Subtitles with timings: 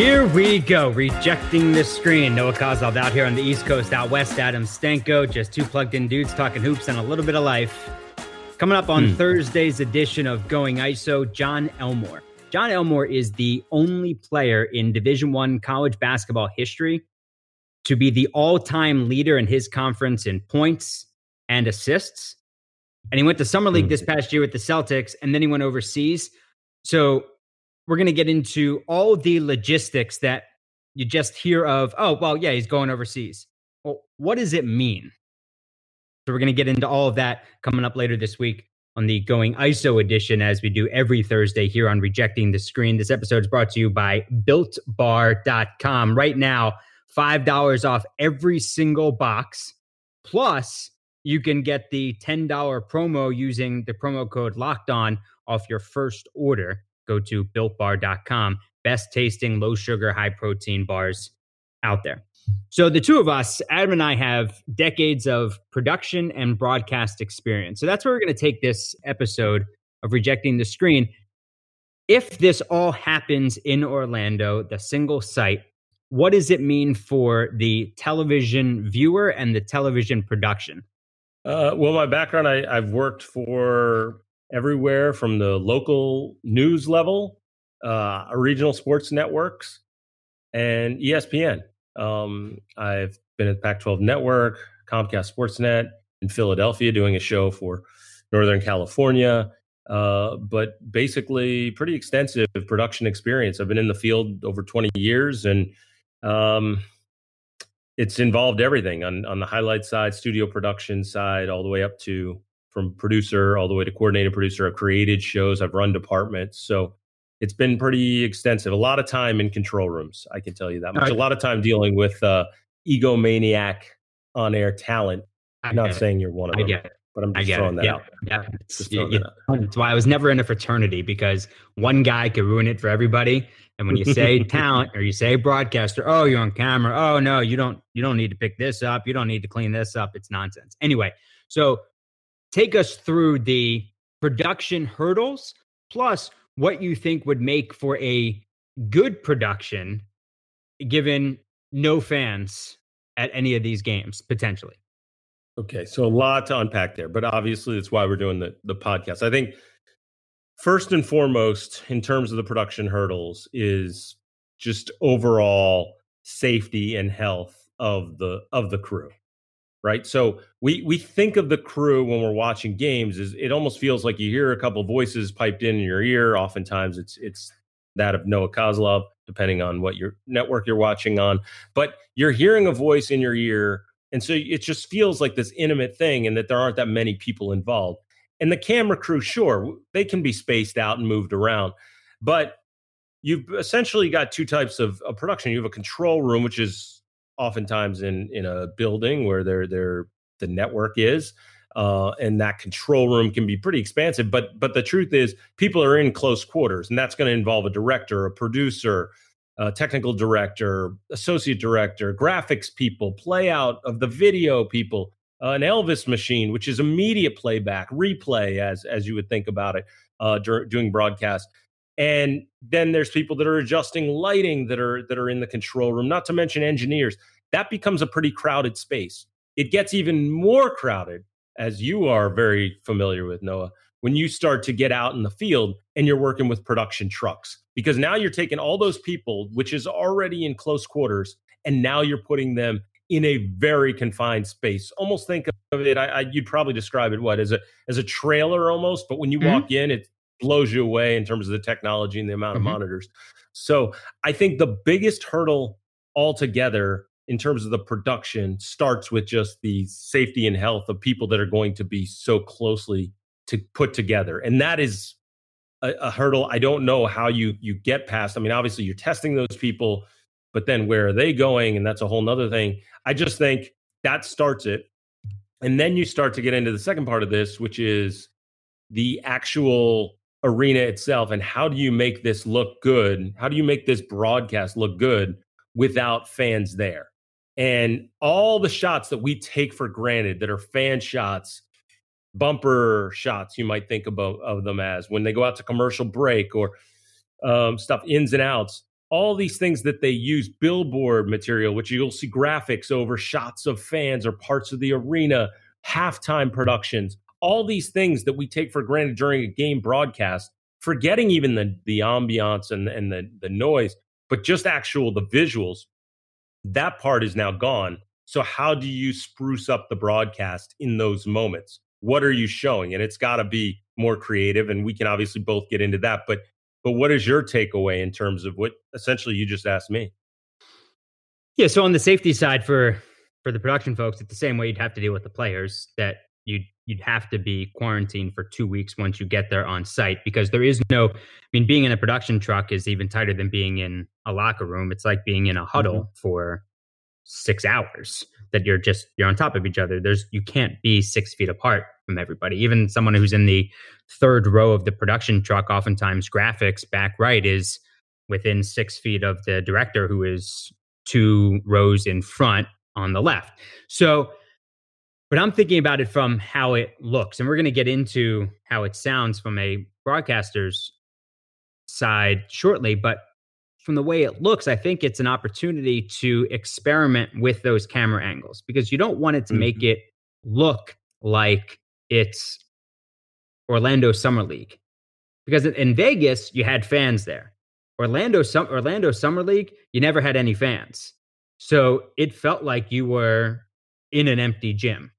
[0.00, 2.34] Here we go, rejecting the screen.
[2.34, 5.94] Noah Coslov out here on the East Coast, out west, Adam Stanco, just two plugged
[5.94, 7.90] in dudes talking hoops and a little bit of life.
[8.56, 9.14] Coming up on hmm.
[9.16, 12.22] Thursday's edition of Going ISO, Jon Elmore.
[12.48, 17.02] Jon Elmore is the only player in Division One college basketball history
[17.84, 21.08] to be the all-time leader in his conference in points
[21.46, 22.36] and assists.
[23.12, 24.12] And he went to summer league this hmm.
[24.12, 26.30] past year with the Celtics, and then he went overseas.
[26.84, 27.26] So
[27.90, 30.44] we're going to get into all the logistics that
[30.94, 31.92] you just hear of.
[31.98, 33.48] Oh, well, yeah, he's going overseas.
[33.82, 35.10] Well, what does it mean?
[36.24, 39.06] So we're going to get into all of that coming up later this week on
[39.06, 42.96] the Going ISO edition, as we do every Thursday here on Rejecting the Screen.
[42.96, 46.16] This episode is brought to you by BuiltBar.com.
[46.16, 46.74] Right now,
[47.16, 49.74] $5 off every single box.
[50.22, 50.92] Plus,
[51.24, 52.48] you can get the $10
[52.88, 55.18] promo using the promo code locked on
[55.48, 58.58] off your first order go to builtbar.com.
[58.84, 61.30] Best tasting, low sugar, high protein bars
[61.82, 62.24] out there.
[62.70, 67.80] So the two of us, Adam and I, have decades of production and broadcast experience.
[67.80, 69.64] So that's where we're going to take this episode
[70.02, 71.08] of Rejecting the Screen.
[72.08, 75.62] If this all happens in Orlando, the single site,
[76.08, 80.82] what does it mean for the television viewer and the television production?
[81.44, 87.40] Uh, well, my background, I, I've worked for everywhere from the local news level,
[87.84, 89.80] uh, regional sports networks,
[90.52, 91.62] and ESPN.
[91.96, 95.90] Um, I've been at Pac-12 Network, Comcast Sportsnet
[96.22, 97.82] in Philadelphia, doing a show for
[98.32, 99.52] Northern California.
[99.88, 103.58] Uh, but basically, pretty extensive production experience.
[103.58, 105.72] I've been in the field over 20 years, and
[106.22, 106.82] um,
[107.96, 111.98] it's involved everything on on the highlight side, studio production side, all the way up
[112.00, 112.40] to
[112.70, 114.66] from producer all the way to coordinated producer.
[114.66, 116.58] I've created shows, I've run departments.
[116.58, 116.94] So
[117.40, 118.72] it's been pretty extensive.
[118.72, 121.10] A lot of time in control rooms, I can tell you that much.
[121.10, 122.44] A lot of time dealing with uh,
[122.88, 123.82] egomaniac
[124.34, 125.24] on air talent.
[125.62, 126.64] I'm not saying you're one of them.
[126.64, 126.92] I get it.
[127.14, 127.76] But I'm just throwing it.
[127.76, 127.94] that yeah.
[127.94, 128.02] out.
[128.22, 128.42] Yeah.
[128.90, 129.06] Yeah.
[129.10, 129.18] yeah.
[129.48, 132.88] That's why I was never in a fraternity because one guy could ruin it for
[132.88, 133.48] everybody.
[133.78, 136.94] And when you say talent or you say broadcaster, oh, you're on camera.
[136.96, 139.06] Oh no, you don't you don't need to pick this up.
[139.06, 140.12] You don't need to clean this up.
[140.14, 140.76] It's nonsense.
[140.80, 141.12] Anyway,
[141.48, 141.78] so
[142.52, 143.84] take us through the
[144.20, 145.54] production hurdles
[145.90, 148.40] plus what you think would make for a
[148.88, 150.02] good production
[150.88, 151.38] given
[151.72, 152.78] no fans
[153.16, 154.76] at any of these games potentially.
[155.58, 158.74] Okay so a lot to unpack there but obviously that's why we're doing the, the
[158.74, 159.22] podcast.
[159.22, 159.54] I think
[160.58, 164.16] first and foremost in terms of the production hurdles is
[164.58, 169.10] just overall safety and health of the of the crew
[169.82, 170.06] right?
[170.06, 174.04] So we we think of the crew when we're watching games is it almost feels
[174.04, 176.36] like you hear a couple voices piped in, in your ear.
[176.36, 177.52] Oftentimes it's it's
[177.96, 181.40] that of Noah Coslov, depending on what your network you're watching on.
[181.74, 185.52] But you're hearing a voice in your ear, and so it just feels like this
[185.56, 188.00] intimate thing, and that there aren't that many people involved.
[188.40, 191.74] And the camera crew, sure, they can be spaced out and moved around,
[192.22, 192.56] but
[193.22, 195.52] you've essentially got two types of, of production.
[195.52, 196.99] You have a control room, which is
[197.40, 200.06] oftentimes in in a building where their their
[200.38, 201.32] the network is
[201.74, 205.82] uh, and that control room can be pretty expansive but but the truth is people
[205.82, 209.10] are in close quarters and that's going to involve a director a producer
[209.74, 215.12] technical director associate director graphics people play out of the video people
[215.42, 219.76] uh, an EVS machine which is immediate playback replay as as you would think about
[219.76, 219.86] it
[220.20, 221.48] uh, dur- doing broadcast
[221.98, 225.92] and then there's people that are adjusting lighting that are that are in the control
[225.92, 227.16] room not to mention engineers.
[227.52, 229.26] That becomes a pretty crowded space.
[229.56, 231.24] It gets even more crowded
[231.58, 233.70] as you are very familiar with noah
[234.00, 237.58] when you start to get out in the field and you're working with production trucks.
[237.74, 242.00] Because now you're taking all those people which is already in close quarters and now
[242.00, 242.80] you're putting them
[243.10, 244.92] in a very confined space.
[244.92, 248.02] Almost think of it I, I, you'd probably describe it what as a as a
[248.02, 249.52] trailer almost but when you mm-hmm.
[249.52, 250.08] walk in it
[250.40, 252.72] blows you away in terms of the technology and the amount of mm-hmm.
[252.72, 253.08] monitors.
[253.52, 253.92] So
[254.24, 255.78] I think the biggest hurdle
[256.16, 261.28] altogether in terms of the production starts with just the safety and health of people
[261.28, 263.12] that are going to be so closely
[263.46, 264.38] to put together.
[264.38, 265.14] And that is
[265.82, 266.46] a, a hurdle.
[266.46, 268.36] I don't know how you you get past.
[268.36, 270.04] I mean, obviously you're testing those people,
[270.52, 271.76] but then where are they going?
[271.76, 272.80] And that's a whole nother thing.
[273.06, 273.70] I just think
[274.02, 274.86] that starts it.
[275.62, 278.28] And then you start to get into the second part of this, which is
[278.90, 283.34] the actual arena itself and how do you make this look good?
[283.36, 285.36] How do you make this broadcast look good
[285.74, 287.08] without fans there?
[287.56, 291.62] And all the shots that we take for granted that are fan shots,
[292.34, 296.06] bumper shots, you might think about of them as when they go out to commercial
[296.06, 296.70] break or
[297.42, 298.84] um, stuff ins and outs.
[299.10, 303.80] all these things that they use billboard material, which you'll see graphics over shots of
[303.82, 305.50] fans or parts of the arena,
[305.84, 310.50] halftime productions, all these things that we take for granted during a game broadcast,
[310.80, 313.96] forgetting even the, the ambiance and, and the, the noise,
[314.28, 315.80] but just actual the visuals.
[316.64, 317.98] That part is now gone.
[318.26, 321.80] So, how do you spruce up the broadcast in those moments?
[322.00, 322.94] What are you showing?
[322.94, 324.70] And it's got to be more creative.
[324.70, 326.22] And we can obviously both get into that.
[326.26, 326.40] But
[326.82, 330.12] but what is your takeaway in terms of what essentially you just asked me?
[331.56, 333.02] Yeah, so on the safety side for
[333.42, 335.88] for the production folks, it's the same way you'd have to deal with the players
[335.96, 339.84] that you'd you'd have to be quarantined for two weeks once you get there on
[339.84, 341.12] site because there is no I
[341.52, 344.90] mean being in a production truck is even tighter than being in a locker room.
[344.90, 346.14] It's like being in a huddle mm-hmm.
[346.14, 346.64] for
[347.24, 350.00] six hours that you're just you're on top of each other.
[350.00, 352.56] There's you can't be six feet apart from everybody.
[352.56, 353.70] Even someone who's in the
[354.18, 357.78] third row of the production truck, oftentimes graphics back right is
[358.28, 360.72] within six feet of the director who is
[361.04, 362.66] two rows in front
[362.96, 363.52] on the left.
[363.86, 364.30] So
[365.30, 367.38] but I'm thinking about it from how it looks.
[367.38, 370.92] And we're going to get into how it sounds from a broadcaster's
[371.86, 372.96] side shortly.
[372.96, 373.18] But
[373.78, 378.24] from the way it looks, I think it's an opportunity to experiment with those camera
[378.24, 379.60] angles because you don't want it to mm-hmm.
[379.60, 380.00] make it
[380.44, 381.78] look like
[382.08, 382.64] it's
[383.70, 384.78] Orlando Summer League.
[385.46, 387.52] Because in Vegas, you had fans there.
[388.00, 391.12] Orlando, Orlando Summer League, you never had any fans.
[391.58, 393.60] So it felt like you were
[394.10, 395.12] in an empty gym.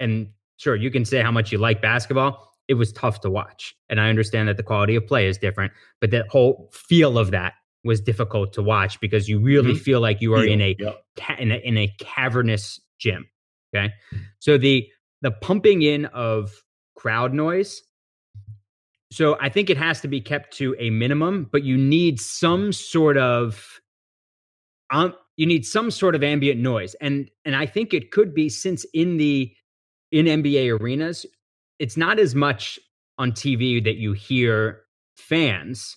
[0.00, 2.52] And sure, you can say how much you like basketball.
[2.68, 3.74] It was tough to watch.
[3.88, 7.30] And I understand that the quality of play is different, but that whole feel of
[7.32, 7.54] that
[7.84, 9.82] was difficult to watch because you really mm-hmm.
[9.82, 10.74] feel like you are in a,
[11.16, 13.26] ca- in a in a cavernous gym.
[13.74, 13.92] Okay,
[14.38, 14.88] so the
[15.20, 16.52] the pumping in of
[16.96, 17.82] crowd noise.
[19.12, 22.72] So I think it has to be kept to a minimum, but you need some
[22.72, 23.80] sort of
[24.90, 28.48] um, you need some sort of ambient noise, and and I think it could be
[28.48, 29.54] since in the
[30.14, 31.26] in NBA arenas,
[31.78, 32.78] it's not as much
[33.18, 34.80] on TV that you hear
[35.16, 35.96] fans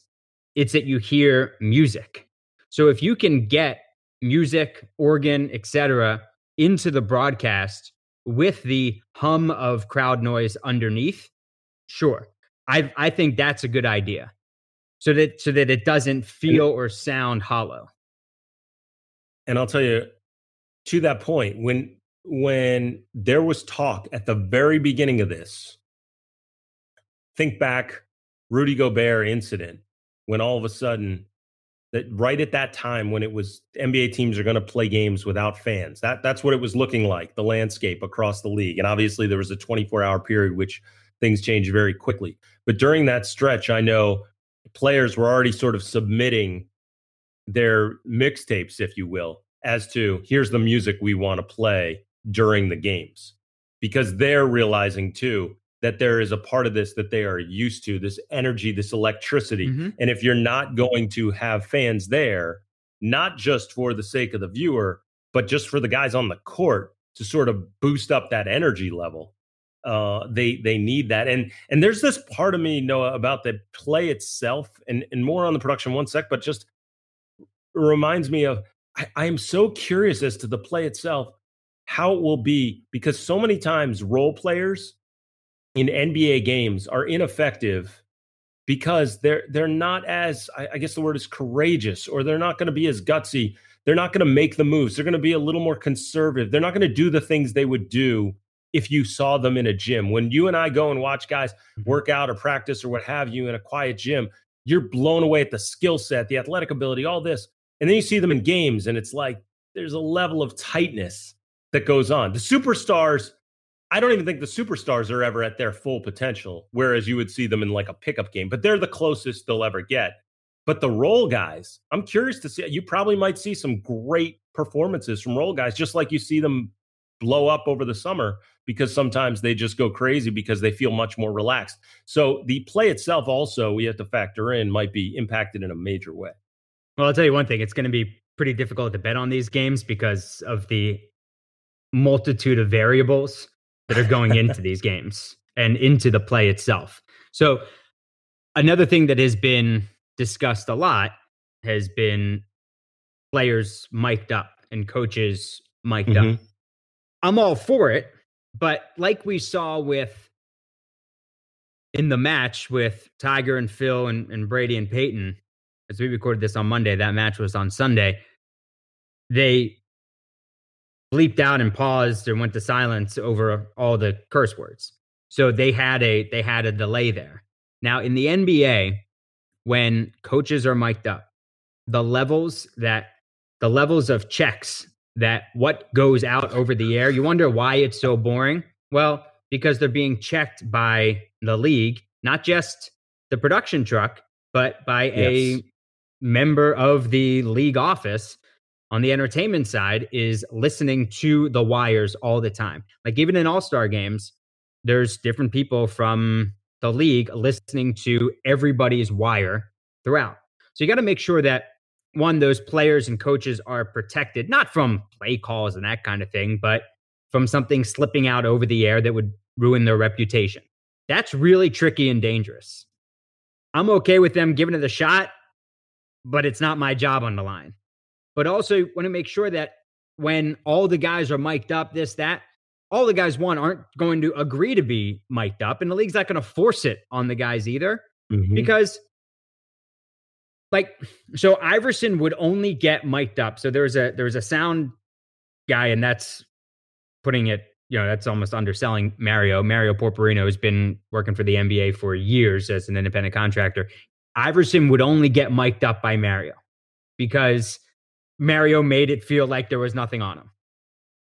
[0.58, 2.28] it's that you hear music.
[2.70, 3.78] So if you can get
[4.24, 6.20] music, organ, etc.,
[6.58, 7.94] into the broadcast
[8.26, 11.30] with the hum of crowd noise underneath,
[11.86, 12.28] sure.
[12.68, 14.34] I I think that's a good idea.
[14.98, 17.90] So that so that it doesn't feel or sound hollow.
[19.46, 20.08] And I'll tell you
[20.88, 21.97] to that point when
[22.30, 25.78] when there was talk at the very beginning of this
[27.38, 28.04] think back
[28.50, 29.80] Rudy Gobert incident
[30.26, 31.26] when all of a sudden
[31.94, 35.26] that right at that time when it was NBA teams are going to play games
[35.26, 36.02] without fans.
[36.02, 38.78] That that's what it was looking like, the landscape across the league.
[38.78, 40.82] And obviously there was a 24-hour period which
[41.22, 42.38] things changed very quickly.
[42.66, 44.26] But during that stretch, I know
[44.74, 46.68] players were already sort of submitting
[47.48, 52.02] their mixtapes, if you will, as to here's the music we want to play
[52.32, 53.34] during the games.
[53.80, 57.84] Because they're realizing too that there is a part of this that they are used
[57.86, 59.90] to this energy this electricity mm-hmm.
[60.00, 62.60] and if you're not going to have fans there
[63.02, 65.02] not just for the sake of the viewer
[65.34, 68.90] but just for the guys on the court to sort of boost up that energy
[68.90, 69.34] level
[69.86, 73.60] uh, they they need that and and there's this part of me Noah about the
[73.74, 76.66] play itself and and more on the production one sec but just
[77.74, 78.64] reminds me of
[78.98, 81.30] I, I am so curious as to the play itself
[81.88, 84.94] how it will be because so many times role players
[85.74, 88.04] in NBA games are ineffective
[88.66, 92.68] because they're they're not as I, guess the word is courageous, or they're not going
[92.68, 93.56] to be as gutsy.
[93.86, 94.96] They're not going to make the moves.
[94.96, 96.52] They're going to be a little more conservative.
[96.52, 98.36] They're not going to do the things they would do
[98.74, 100.12] if you saw them in a gym.
[100.12, 101.90] When you and I go and watch guys mm-hmm.
[101.90, 104.28] work out or practice or what have you in a quiet gym,
[104.66, 107.48] you're blown away at the skill set, the athletic ability, all this.
[107.80, 109.42] And then you see them in games, and it's like
[109.74, 111.36] there's a level of tightness
[111.78, 112.34] that goes on.
[112.34, 113.32] The superstars
[113.90, 117.32] I don't even think the superstars are ever at their full potential, whereas you would
[117.32, 120.14] see them in like a pickup game, but they're the closest they'll ever get.
[120.66, 122.68] But the role guys, I'm curious to see.
[122.68, 126.72] You probably might see some great performances from role guys, just like you see them
[127.22, 131.18] blow up over the summer because sometimes they just go crazy because they feel much
[131.18, 131.78] more relaxed.
[132.04, 135.76] So the play itself, also, we have to factor in, might be impacted in a
[135.76, 136.32] major way.
[136.98, 139.30] Well, I'll tell you one thing: it's going to be pretty difficult to bet on
[139.30, 141.00] these games because of the
[141.94, 143.48] multitude of variables
[143.88, 147.02] that are going into these games and into the play itself.
[147.32, 147.60] So,
[148.56, 151.12] another thing that has been discussed a lot
[151.64, 152.44] has been
[153.32, 156.34] players mic'd up and coaches mic'd mm-hmm.
[156.34, 156.40] up.
[157.24, 158.08] I'm all for it,
[158.58, 160.30] but like we saw with
[161.94, 165.38] in the match with Tiger and Phil and, and Brady and Peyton,
[165.90, 168.20] as we recorded this on Monday, that match was on Sunday.
[169.30, 169.78] They
[171.14, 174.94] bleeped out and paused and went to silence over all the curse words.
[175.30, 177.44] So they had a they had a delay there.
[177.82, 178.98] Now in the NBA,
[179.64, 181.26] when coaches are mic'd up,
[181.88, 183.08] the levels that
[183.60, 188.00] the levels of checks that what goes out over the air, you wonder why it's
[188.00, 188.64] so boring.
[188.92, 192.92] Well, because they're being checked by the league, not just
[193.32, 194.22] the production truck,
[194.54, 195.16] but by yes.
[195.18, 195.64] a
[196.22, 198.38] member of the league office
[198.92, 202.84] on the entertainment side is listening to the wires all the time.
[203.04, 204.34] Like even in all-star games,
[204.84, 209.66] there's different people from the league listening to everybody's wire
[210.04, 210.38] throughout.
[210.74, 211.66] So you got to make sure that
[212.14, 216.32] one, those players and coaches are protected, not from play calls and that kind of
[216.32, 216.84] thing, but
[217.32, 220.64] from something slipping out over the air that would ruin their reputation.
[221.08, 222.86] That's really tricky and dangerous.
[223.74, 225.30] I'm okay with them giving it a shot,
[226.24, 227.74] but it's not my job on the line.
[228.38, 229.72] But also want to make sure that
[230.18, 232.44] when all the guys are mic'd up, this, that,
[232.92, 236.14] all the guys, one, aren't going to agree to be mic'd up, and the league's
[236.14, 238.00] not going to force it on the guys either.
[238.32, 238.54] Mm-hmm.
[238.54, 239.00] Because
[240.72, 240.92] like
[241.36, 243.58] so Iverson would only get mic'd up.
[243.58, 244.92] So there's a there's a sound
[245.68, 246.46] guy, and that's
[247.24, 249.64] putting it, you know, that's almost underselling Mario.
[249.64, 253.90] Mario Porporino has been working for the NBA for years as an independent contractor.
[254.36, 256.54] Iverson would only get mic'd up by Mario
[257.18, 257.80] because
[258.40, 260.52] Mario made it feel like there was nothing on him.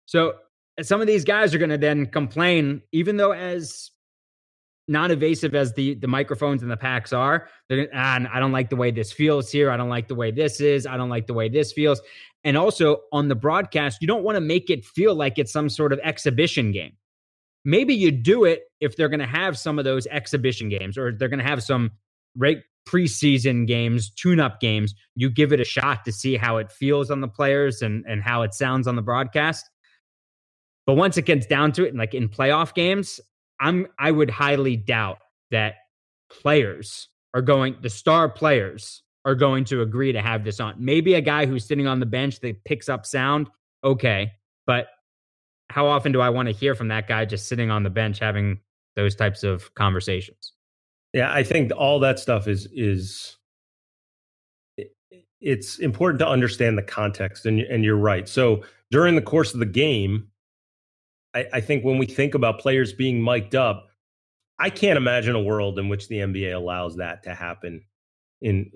[0.05, 0.35] So
[0.81, 3.91] some of these guys are going to then complain, even though as
[4.87, 8.75] non-evasive as the the microphones and the packs are they're ah, i don't like the
[8.75, 9.71] way this feels here.
[9.71, 10.85] I don't like the way this is.
[10.85, 12.01] I don't like the way this feels.
[12.43, 15.69] And also on the broadcast you don't want to make it feel like it's some
[15.69, 16.93] sort of exhibition game.
[17.63, 21.11] Maybe you do it if they're going to have some of those exhibition games or
[21.11, 21.91] they're going to have some
[22.37, 27.09] right preseason games tune-up games you give it a shot to see how it feels
[27.09, 29.69] on the players and and how it sounds on the broadcast
[30.85, 33.19] but once it gets down to it, and like in playoff games,
[33.59, 35.19] I'm I would highly doubt
[35.51, 35.75] that
[36.29, 40.75] players are going the star players are going to agree to have this on.
[40.77, 43.49] Maybe a guy who's sitting on the bench that picks up sound,
[43.83, 44.31] okay,
[44.67, 44.87] but
[45.71, 48.19] how often do I want to hear from that guy just sitting on the bench
[48.19, 48.59] having
[48.95, 50.54] those types of conversations?
[51.15, 53.37] Yeah, I think all that stuff is is
[55.39, 58.27] it's important to understand the context and and you're right.
[58.27, 60.27] So during the course of the game,
[61.33, 63.87] I, I think when we think about players being mic'd up,
[64.59, 67.85] I can't imagine a world in which the NBA allows that to happen
[68.41, 68.71] in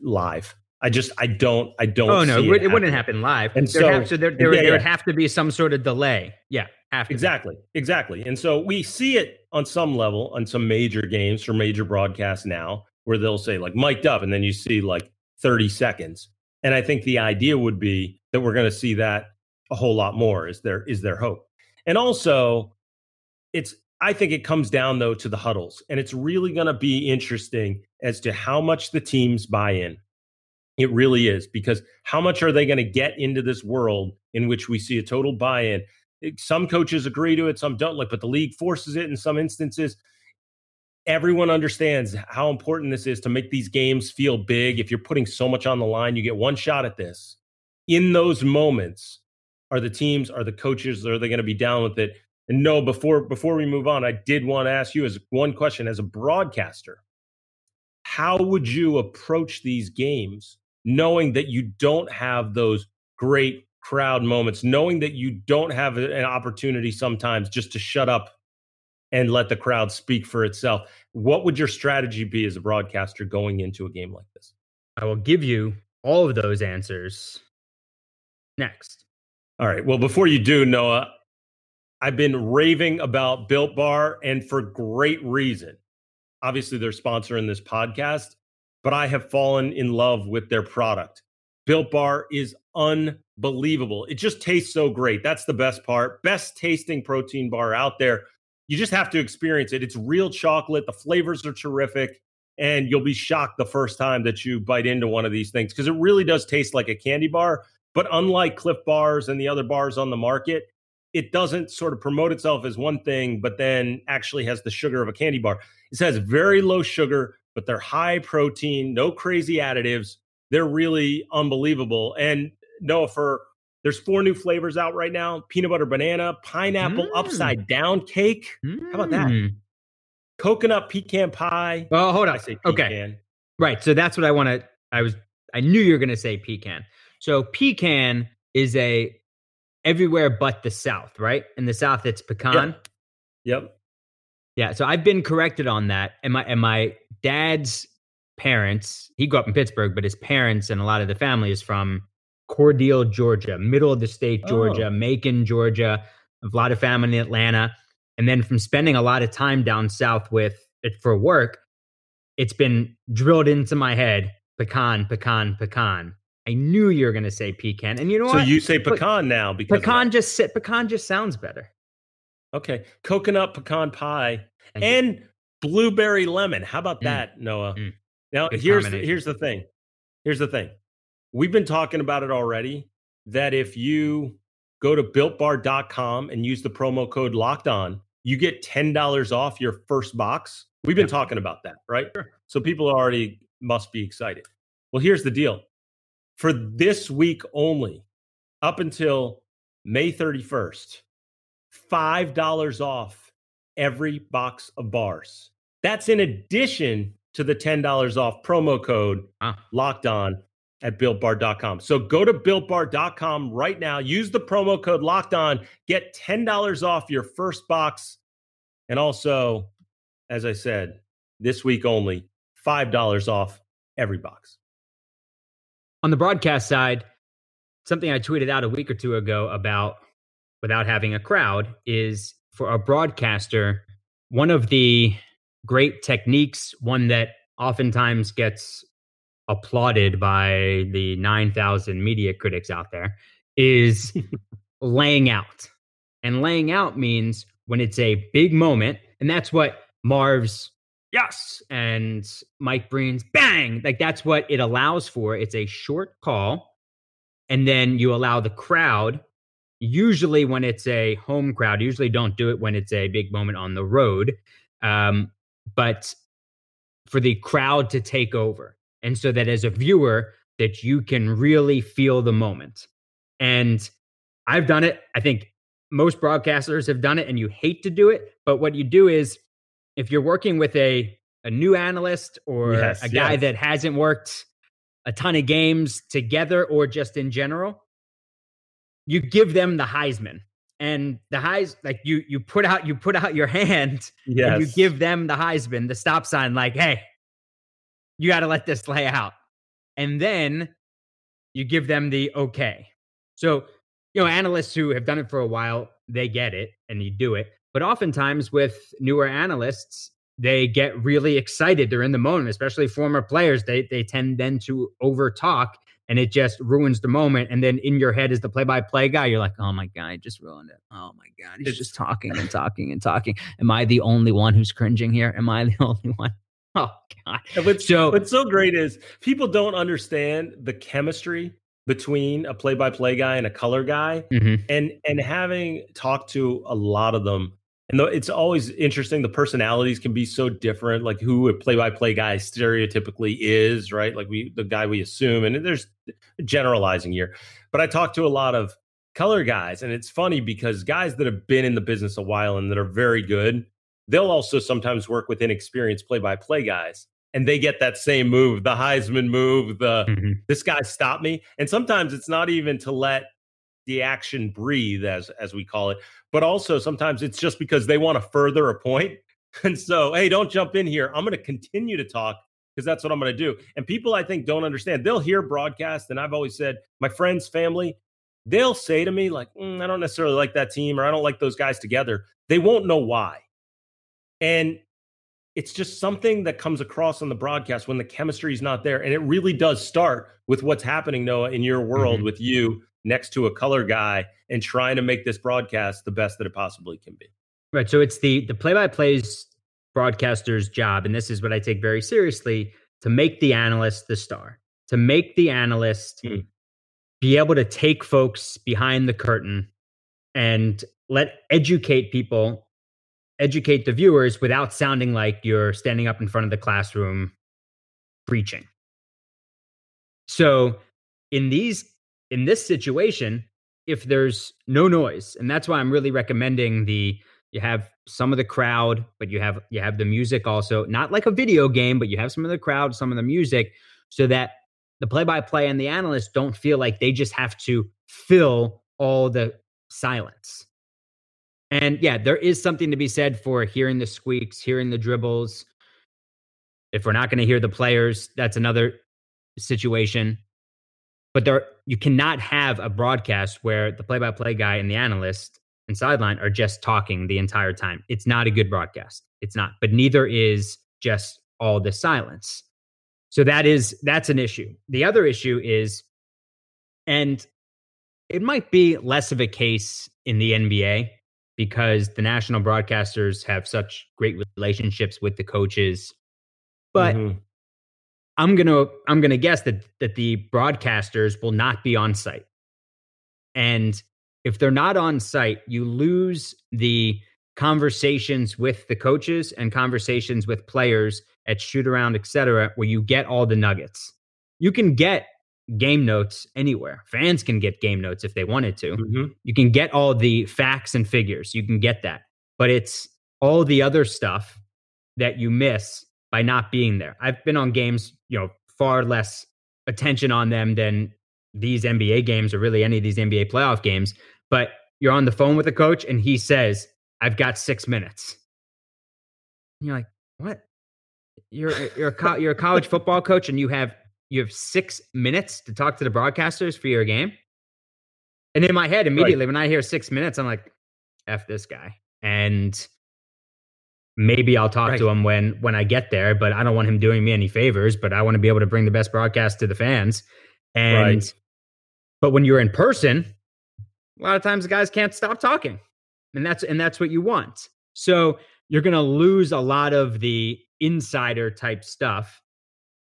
[0.00, 0.52] live.
[0.82, 2.10] I just I don't I don't.
[2.10, 3.54] Oh no, it, it wouldn't happen live.
[3.54, 4.70] And so, have, so there, there, yeah, there yeah.
[4.72, 6.34] would have to be some sort of delay.
[6.50, 6.66] Yeah,
[7.08, 7.78] exactly, be.
[7.78, 8.24] exactly.
[8.26, 12.44] And so we see it on some level on some major games for major broadcasts
[12.44, 16.28] now, where they'll say like mic'd up, and then you see like thirty seconds.
[16.62, 19.26] And I think the idea would be that we're going to see that
[19.70, 20.48] a whole lot more.
[20.48, 21.46] Is there is there hope?
[21.86, 22.74] And also,
[23.52, 26.74] it's I think it comes down though to the huddles, and it's really going to
[26.74, 29.96] be interesting as to how much the teams buy in.
[30.76, 34.48] It really is because how much are they going to get into this world in
[34.48, 35.32] which we see a total
[36.36, 37.96] Some coaches agree to it, some don't.
[37.96, 39.96] Like, but the league forces it in some instances.
[41.06, 44.80] Everyone understands how important this is to make these games feel big.
[44.80, 47.36] If you're putting so much on the line, you get one shot at this.
[47.88, 49.20] In those moments,
[49.70, 50.30] are the teams?
[50.30, 51.06] Are the coaches?
[51.06, 52.16] Are they going to be down with it?
[52.48, 55.52] And no, before before we move on, I did want to ask you as one
[55.52, 56.98] question as a broadcaster.
[58.02, 64.64] How would you approach these games knowing that you don't have those great crowd moments,
[64.64, 68.30] knowing that you don't have an opportunity sometimes just to shut up
[69.12, 70.90] and let the crowd speak for itself?
[71.12, 74.54] What would your strategy be as a broadcaster going into a game like this?
[74.96, 77.40] I will give you all of those answers
[78.58, 79.04] next.
[79.60, 79.84] All right.
[79.84, 81.10] Well, before you do, Noah,
[82.00, 85.76] I've been raving about Built Bar and for great reason.
[86.42, 88.36] Obviously, they're sponsoring this podcast,
[88.82, 91.22] but I have fallen in love with their product.
[91.66, 93.23] Built Bar is unbelievable.
[93.38, 95.22] It just tastes so great.
[95.22, 96.22] That's the best part.
[96.22, 98.24] Best tasting protein bar out there.
[98.68, 99.82] You just have to experience it.
[99.82, 100.86] It's real chocolate.
[100.86, 102.20] The flavors are terrific.
[102.56, 105.72] And you'll be shocked the first time that you bite into one of these things
[105.72, 107.64] because it really does taste like a candy bar,
[107.94, 110.68] but unlike Clif bars and the other bars on the market,
[111.12, 115.02] it doesn't sort of promote itself as one thing, but then actually has the sugar
[115.02, 115.60] of a candy bar.
[115.90, 120.16] It has very low sugar, but they're high protein, no crazy additives.
[120.50, 122.14] They're really unbelievable.
[122.18, 122.52] And
[122.84, 123.40] Noah, for
[123.82, 127.10] there's four new flavors out right now: peanut butter banana, pineapple mm.
[127.14, 128.48] upside down cake.
[128.64, 128.80] Mm.
[128.92, 129.28] How about that?
[129.28, 129.56] Mm.
[130.38, 131.88] Coconut pecan pie.
[131.90, 132.34] Oh, hold on.
[132.34, 132.72] I say pecan.
[132.72, 133.18] Okay.
[133.58, 133.82] Right.
[133.82, 134.64] So that's what I want to.
[134.92, 135.16] I was
[135.54, 136.84] I knew you were going to say pecan.
[137.20, 139.14] So pecan is a
[139.84, 141.44] everywhere but the South, right?
[141.56, 142.68] In the South, it's pecan.
[142.68, 142.88] Yep.
[143.44, 143.76] yep.
[144.56, 144.72] Yeah.
[144.72, 146.12] So I've been corrected on that.
[146.22, 147.86] And my and my dad's
[148.36, 151.50] parents, he grew up in Pittsburgh, but his parents and a lot of the family
[151.50, 152.02] is from
[152.54, 154.90] Cordele, Georgia, middle of the state, Georgia, oh.
[154.90, 156.04] Macon, Georgia,
[156.42, 157.74] a lot of family in Atlanta.
[158.16, 161.58] And then from spending a lot of time down south with it for work,
[162.36, 166.14] it's been drilled into my head pecan, pecan, pecan.
[166.46, 168.42] I knew you were going to say pecan, and you know so what?
[168.42, 170.52] So you say pecan now because pecan just sit.
[170.52, 171.70] Pecan just sounds better.
[172.52, 174.44] Okay, coconut pecan pie
[174.74, 175.24] Thank and you.
[175.62, 176.62] blueberry lemon.
[176.62, 177.04] How about mm.
[177.04, 177.74] that, Noah?
[177.76, 177.94] Mm.
[178.32, 179.64] Now Good here's the, here's the thing.
[180.24, 180.70] Here's the thing.
[181.34, 182.88] We've been talking about it already.
[183.26, 184.36] That if you
[184.80, 189.80] go to builtbar.com and use the promo code locked on, you get $10 off your
[189.88, 190.66] first box.
[190.84, 192.06] We've been talking about that, right?
[192.14, 192.30] Sure.
[192.46, 194.46] So people already must be excited.
[194.92, 195.62] Well, here's the deal
[196.36, 198.04] for this week only,
[198.62, 199.42] up until
[199.84, 201.00] May 31st,
[201.90, 203.32] $5 off
[203.76, 205.50] every box of bars.
[205.82, 209.58] That's in addition to the $10 off promo code ah.
[209.72, 210.42] locked on
[210.84, 211.80] at builtbar.com.
[211.80, 217.10] So go to builtbar.com right now, use the promo code locked on, get $10 off
[217.10, 218.18] your first box.
[218.88, 219.70] And also,
[220.28, 221.00] as I said,
[221.40, 222.28] this week only,
[222.64, 223.60] $5 off
[223.96, 224.58] every box.
[226.02, 227.04] On the broadcast side,
[227.86, 229.96] something I tweeted out a week or two ago about
[230.60, 233.82] without having a crowd is for a broadcaster,
[234.28, 235.14] one of the
[235.64, 238.84] great techniques, one that oftentimes gets
[239.48, 243.16] applauded by the 9,000 media critics out there,
[243.56, 244.12] is
[244.80, 245.68] laying out.
[246.22, 250.70] And laying out means when it's a big moment, and that's what Marv's
[251.12, 252.26] yes and
[252.58, 253.80] Mike Breen's bang.
[253.84, 255.36] Like that's what it allows for.
[255.36, 256.74] It's a short call,
[257.48, 259.20] and then you allow the crowd.
[259.80, 263.58] Usually, when it's a home crowd, usually don't do it when it's a big moment
[263.58, 264.34] on the road.
[264.82, 265.30] Um,
[265.74, 266.14] but
[267.06, 271.30] for the crowd to take over and so that as a viewer that you can
[271.30, 272.88] really feel the moment
[273.38, 273.90] and
[274.46, 275.46] i've done it i think
[275.92, 279.06] most broadcasters have done it and you hate to do it but what you do
[279.06, 279.38] is
[279.96, 283.40] if you're working with a a new analyst or yes, a guy yes.
[283.42, 284.46] that hasn't worked
[285.04, 287.82] a ton of games together or just in general
[289.06, 290.40] you give them the heisman
[290.80, 294.52] and the highs like you you put out you put out your hand yes.
[294.52, 297.00] and you give them the Heisman, the stop sign, like, hey,
[298.18, 299.32] you got to let this lay out.
[299.96, 300.68] And then
[301.54, 302.88] you give them the okay.
[303.36, 303.64] So,
[304.12, 307.10] you know, analysts who have done it for a while, they get it and you
[307.10, 307.48] do it.
[307.72, 311.90] But oftentimes with newer analysts, they get really excited.
[311.90, 313.64] They're in the moment, especially former players.
[313.64, 317.48] They they tend then to over talk and it just ruins the moment.
[317.50, 319.86] And then in your head is the play by play guy, you're like, oh my
[319.86, 320.78] God, I just ruined it.
[320.92, 321.58] Oh my God.
[321.58, 323.36] He's just talking and talking and talking.
[323.60, 325.34] Am I the only one who's cringing here?
[325.36, 326.32] Am I the only one?
[326.76, 326.90] Oh
[327.24, 327.40] God.
[327.64, 331.54] What's, so, what's so great is people don't understand the chemistry
[331.86, 334.24] between a play by play guy and a color guy.
[334.32, 334.64] Mm-hmm.
[334.68, 337.52] And and having talked to a lot of them
[337.90, 339.20] and it's always interesting.
[339.22, 344.16] The personalities can be so different, like who a play-by-play guy stereotypically is, right?
[344.16, 345.86] Like we, the guy we assume, and there's
[346.44, 347.34] generalizing here.
[347.72, 348.74] But I talk to a lot of
[349.14, 352.56] color guys, and it's funny because guys that have been in the business a while
[352.56, 353.66] and that are very good,
[354.08, 358.74] they'll also sometimes work with inexperienced play-by-play guys, and they get that same move, the
[358.74, 360.32] Heisman move, the mm-hmm.
[360.48, 363.24] this guy stopped me, and sometimes it's not even to let
[363.86, 365.98] the action breathe as as we call it
[366.34, 369.18] but also sometimes it's just because they want to further a point.
[369.62, 371.12] and so hey don't jump in here.
[371.14, 372.36] I'm going to continue to talk
[372.74, 373.56] because that's what i'm going to do.
[373.76, 375.06] And people i think don't understand.
[375.06, 377.96] They'll hear broadcast and i've always said my friends family
[378.46, 381.22] they'll say to me like mm, i don't necessarily like that team or i don't
[381.22, 382.24] like those guys together.
[382.48, 383.38] They won't know why
[384.44, 384.78] and
[385.56, 389.02] it's just something that comes across on the broadcast when the chemistry is not there
[389.02, 392.24] and it really does start with what's happening noah in your world mm-hmm.
[392.24, 396.38] with you next to a color guy and trying to make this broadcast the best
[396.38, 397.26] that it possibly can be.
[397.72, 397.88] Right.
[397.88, 399.46] So it's the the play by plays
[399.94, 404.16] broadcaster's job, and this is what I take very seriously to make the analyst the
[404.16, 406.44] star, to make the analyst mm.
[407.20, 409.68] be able to take folks behind the curtain
[410.34, 412.63] and let educate people,
[413.44, 417.30] educate the viewers without sounding like you're standing up in front of the classroom
[418.26, 418.66] preaching.
[420.26, 420.78] So
[421.30, 421.84] in these
[422.30, 423.44] in this situation,
[423.86, 427.18] if there's no noise, and that's why I'm really recommending the
[427.52, 431.12] you have some of the crowd, but you have you have the music also, not
[431.12, 433.72] like a video game, but you have some of the crowd, some of the music,
[434.08, 434.52] so that
[435.00, 438.82] the play by play and the analysts don't feel like they just have to fill
[438.98, 439.54] all the
[439.90, 440.66] silence.
[441.74, 445.64] And yeah, there is something to be said for hearing the squeaks, hearing the dribbles.
[446.92, 448.94] If we're not going to hear the players, that's another
[449.58, 450.38] situation.
[451.32, 454.94] But there you cannot have a broadcast where the play by play guy and the
[454.94, 455.58] analyst
[455.88, 458.04] and sideline are just talking the entire time.
[458.08, 459.24] It's not a good broadcast.
[459.40, 459.72] It's not.
[459.80, 462.62] But neither is just all the silence.
[463.30, 464.72] So that is that's an issue.
[464.88, 466.04] The other issue is
[467.08, 467.44] and
[468.28, 471.10] it might be less of a case in the NBA
[471.56, 476.12] because the national broadcasters have such great relationships with the coaches.
[476.92, 477.38] But mm-hmm.
[478.36, 482.46] I'm gonna I'm gonna guess that that the broadcasters will not be on site.
[483.54, 484.00] And
[484.44, 487.18] if they're not on site, you lose the
[487.56, 493.00] conversations with the coaches and conversations with players at shoot around, et cetera, where you
[493.00, 494.12] get all the nuggets.
[494.58, 495.28] You can get
[495.78, 497.02] game notes anywhere.
[497.06, 498.96] Fans can get game notes if they wanted to.
[498.96, 499.24] Mm-hmm.
[499.44, 501.54] You can get all the facts and figures.
[501.54, 502.22] You can get that.
[502.58, 503.08] But it's
[503.40, 504.58] all the other stuff
[505.16, 507.16] that you miss by not being there.
[507.20, 509.46] I've been on games, you know, far less
[509.86, 511.12] attention on them than
[511.52, 514.14] these NBA games or really any of these NBA playoff games.
[514.50, 516.86] But you're on the phone with a coach and he says,
[517.20, 518.36] I've got six minutes.
[519.80, 520.06] And you're like,
[520.38, 520.62] what?
[521.50, 523.94] You're you're a co- you're a college football coach and you have
[524.30, 527.32] you have six minutes to talk to the broadcasters for your game.
[528.54, 529.54] And in my head, immediately right.
[529.54, 530.72] when I hear six minutes, I'm like,
[531.26, 532.86] "F this guy," and
[534.16, 534.98] maybe I'll talk right.
[534.98, 536.34] to him when when I get there.
[536.34, 537.96] But I don't want him doing me any favors.
[537.96, 540.22] But I want to be able to bring the best broadcast to the fans.
[540.74, 541.34] And right.
[542.20, 543.26] but when you're in person,
[544.20, 545.80] a lot of times the guys can't stop talking,
[546.34, 547.68] and that's and that's what you want.
[547.94, 552.40] So you're going to lose a lot of the insider type stuff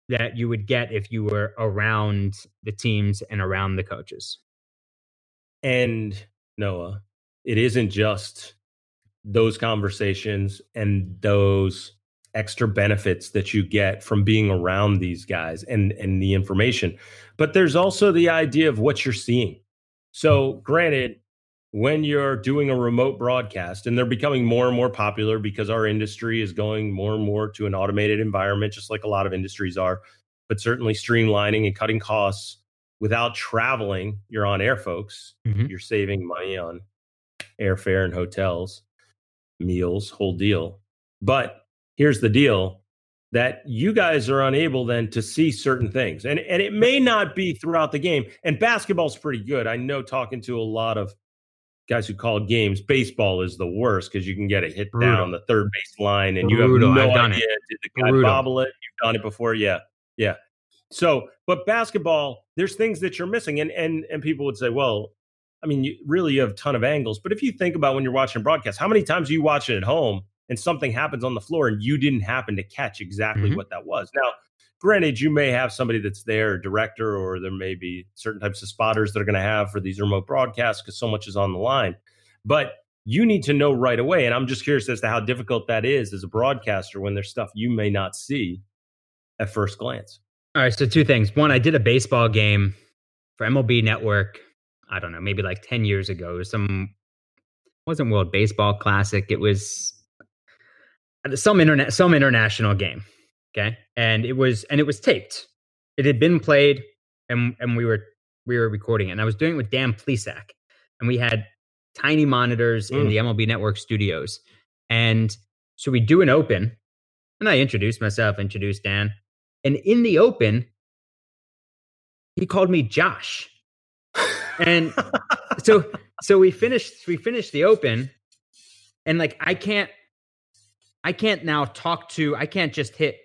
[0.08, 4.38] that you would get if you were around the teams and around the coaches.
[5.62, 6.20] And
[6.56, 7.02] Noah,
[7.44, 8.54] it isn't just
[9.24, 11.92] those conversations and those
[12.34, 16.96] extra benefits that you get from being around these guys and and the information
[17.36, 19.58] but there's also the idea of what you're seeing
[20.12, 21.18] so granted
[21.72, 25.86] when you're doing a remote broadcast and they're becoming more and more popular because our
[25.86, 29.34] industry is going more and more to an automated environment just like a lot of
[29.34, 30.00] industries are
[30.48, 32.58] but certainly streamlining and cutting costs
[33.00, 35.34] without traveling you're on air folks.
[35.46, 35.66] Mm-hmm.
[35.66, 36.80] you're saving money on
[37.60, 38.82] airfare and hotels
[39.60, 40.78] meals whole deal.
[41.20, 42.80] But here's the deal
[43.32, 47.36] that you guys are unable then to see certain things and and it may not
[47.36, 49.66] be throughout the game and basketball's pretty good.
[49.66, 51.12] I know talking to a lot of
[51.88, 52.80] guys who call games.
[52.80, 55.16] Baseball is the worst because you can get a hit Brutal.
[55.16, 56.90] down the third base line and Brutal.
[56.90, 57.38] you have no idea.
[57.38, 57.62] It.
[57.70, 58.30] Did the guy Brutal.
[58.30, 58.66] bobble it?
[58.68, 59.54] You've done it before.
[59.54, 59.80] Yeah.
[60.16, 60.34] Yeah.
[60.90, 63.60] So, but basketball, there's things that you're missing.
[63.60, 65.12] And and and people would say, well,
[65.62, 67.18] I mean, you really you have a ton of angles.
[67.18, 69.68] But if you think about when you're watching broadcast, how many times do you watch
[69.70, 73.00] it at home and something happens on the floor and you didn't happen to catch
[73.00, 73.56] exactly mm-hmm.
[73.56, 74.10] what that was?
[74.14, 74.30] Now,
[74.80, 78.68] granted, you may have somebody that's there, director, or there may be certain types of
[78.68, 81.52] spotters that are going to have for these remote broadcasts because so much is on
[81.52, 81.96] the line.
[82.44, 82.72] But
[83.04, 84.26] you need to know right away.
[84.26, 87.30] And I'm just curious as to how difficult that is as a broadcaster when there's
[87.30, 88.60] stuff you may not see
[89.38, 90.20] at first glance.
[90.54, 90.74] All right.
[90.74, 91.34] So, two things.
[91.34, 92.74] One, I did a baseball game
[93.36, 94.38] for MLB Network.
[94.90, 96.34] I don't know, maybe like 10 years ago.
[96.34, 96.94] It was some,
[97.86, 99.24] wasn't World Baseball Classic.
[99.28, 99.92] It was
[101.26, 103.04] uh, some internet, some international game.
[103.56, 103.76] Okay.
[103.96, 105.46] And it was and it was taped.
[105.96, 106.82] It had been played
[107.28, 108.04] and and we were
[108.46, 109.12] we were recording it.
[109.12, 110.50] And I was doing it with Dan Plesac.
[111.00, 111.46] And we had
[111.94, 113.00] tiny monitors mm.
[113.00, 114.40] in the MLB network studios.
[114.90, 115.36] And
[115.76, 116.72] so we do an open.
[117.40, 119.12] And I introduced myself, introduced Dan.
[119.62, 120.66] And in the open,
[122.36, 123.48] he called me Josh.
[124.58, 124.92] And
[125.62, 125.84] so
[126.22, 128.10] so we finished we finished the open
[129.06, 129.90] and like I can't
[131.04, 133.18] I can't now talk to I can't just hit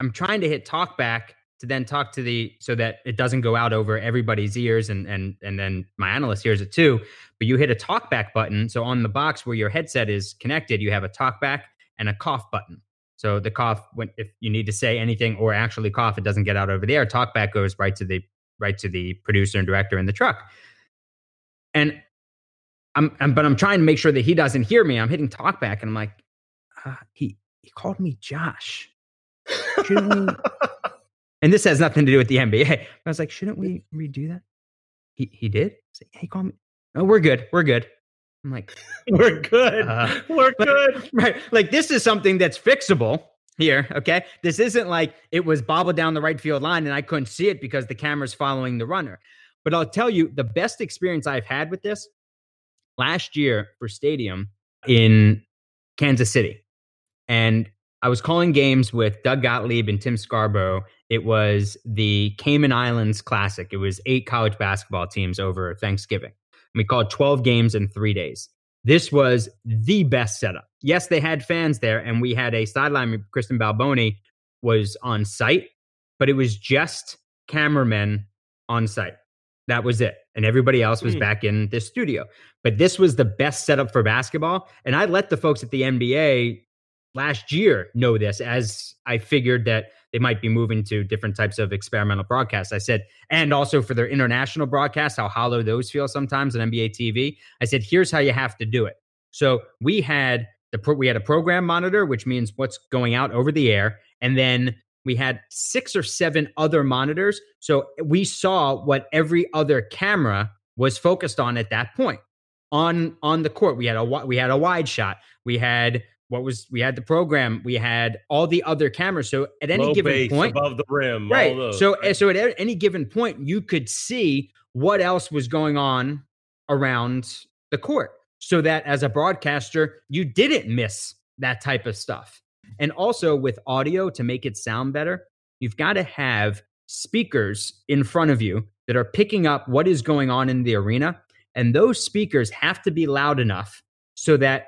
[0.00, 3.40] I'm trying to hit talk back to then talk to the so that it doesn't
[3.40, 7.00] go out over everybody's ears and and and then my analyst hears it too.
[7.38, 8.68] But you hit a talk back button.
[8.68, 11.66] So on the box where your headset is connected, you have a talk back
[11.98, 12.80] and a cough button.
[13.16, 16.44] So the cough when if you need to say anything or actually cough, it doesn't
[16.44, 17.04] get out over the air.
[17.04, 18.22] Talk back goes right to the
[18.60, 20.48] right to the producer and director in the truck.
[21.74, 22.00] And
[22.94, 24.98] I'm, I'm but I'm trying to make sure that he doesn't hear me.
[24.98, 26.12] I'm hitting talk back and I'm like,
[26.84, 28.88] uh, he he called me Josh
[29.84, 30.34] shouldn't we?
[31.42, 32.80] and this has nothing to do with the NBA.
[32.80, 34.42] I was like, shouldn't we redo that?
[35.14, 35.74] He he did.
[36.00, 36.52] Like, hey, call me.
[36.94, 37.48] Oh, we're good.
[37.52, 37.86] We're good.
[38.44, 38.76] I'm like,
[39.10, 39.86] we're good.
[39.86, 41.10] Uh, we're good.
[41.12, 41.36] Right.
[41.50, 43.24] Like this is something that's fixable.
[43.58, 43.88] here.
[43.92, 44.24] Okay.
[44.42, 47.48] This isn't like it was bobbled down the right field line and I couldn't see
[47.48, 49.18] it because the camera's following the runner.
[49.64, 52.08] But I'll tell you the best experience I've had with this
[52.96, 54.50] last year for Stadium
[54.86, 55.42] in
[55.96, 56.64] Kansas City.
[57.26, 57.70] And
[58.02, 60.84] I was calling games with Doug Gottlieb and Tim Scarborough.
[61.08, 63.68] It was the Cayman Islands Classic.
[63.72, 66.32] It was eight college basketball teams over Thanksgiving.
[66.74, 68.48] We called 12 games in three days.
[68.84, 70.68] This was the best setup.
[70.80, 73.24] Yes, they had fans there, and we had a sideline.
[73.32, 74.16] Kristen Balboni
[74.62, 75.68] was on site,
[76.18, 77.16] but it was just
[77.48, 78.26] cameramen
[78.68, 79.14] on site.
[79.66, 80.16] That was it.
[80.34, 81.20] And everybody else was mm.
[81.20, 82.24] back in the studio.
[82.62, 84.68] But this was the best setup for basketball.
[84.84, 86.62] And I let the folks at the NBA
[87.14, 91.58] last year know this as I figured that they might be moving to different types
[91.58, 92.72] of experimental broadcasts.
[92.72, 96.90] I said, and also for their international broadcasts, how hollow those feel sometimes on NBA
[96.90, 97.36] TV.
[97.60, 98.96] I said, here's how you have to do it.
[99.30, 103.32] So we had the pro- we had a program monitor, which means what's going out
[103.32, 107.40] over the air, and then we had six or seven other monitors.
[107.60, 112.20] So we saw what every other camera was focused on at that point
[112.72, 113.76] on on the court.
[113.76, 115.18] We had a we had a wide shot.
[115.44, 119.30] We had what was we had the program we had all the other cameras.
[119.30, 121.56] So at any Low given point above the rim right.
[121.56, 122.16] those, so eh, right?
[122.16, 126.22] so at any given point you could see what else was going on
[126.68, 132.40] around the court so that as a broadcaster you didn't miss that type of stuff.
[132.78, 135.24] And also with audio to make it sound better
[135.60, 140.02] you've got to have speakers in front of you that are picking up what is
[140.02, 141.18] going on in the arena
[141.54, 143.82] and those speakers have to be loud enough
[144.14, 144.66] so that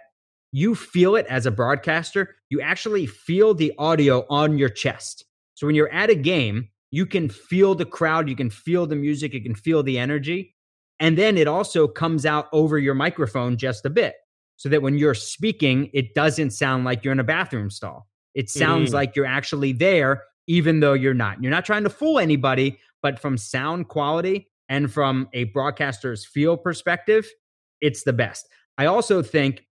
[0.53, 2.37] you feel it as a broadcaster.
[2.49, 5.25] You actually feel the audio on your chest.
[5.55, 8.97] So when you're at a game, you can feel the crowd, you can feel the
[8.97, 10.55] music, you can feel the energy.
[10.99, 14.17] And then it also comes out over your microphone just a bit
[14.57, 18.09] so that when you're speaking, it doesn't sound like you're in a bathroom stall.
[18.35, 18.95] It sounds mm.
[18.95, 21.43] like you're actually there, even though you're not.
[21.43, 26.57] You're not trying to fool anybody, but from sound quality and from a broadcaster's feel
[26.57, 27.29] perspective,
[27.81, 28.49] it's the best.
[28.77, 29.65] I also think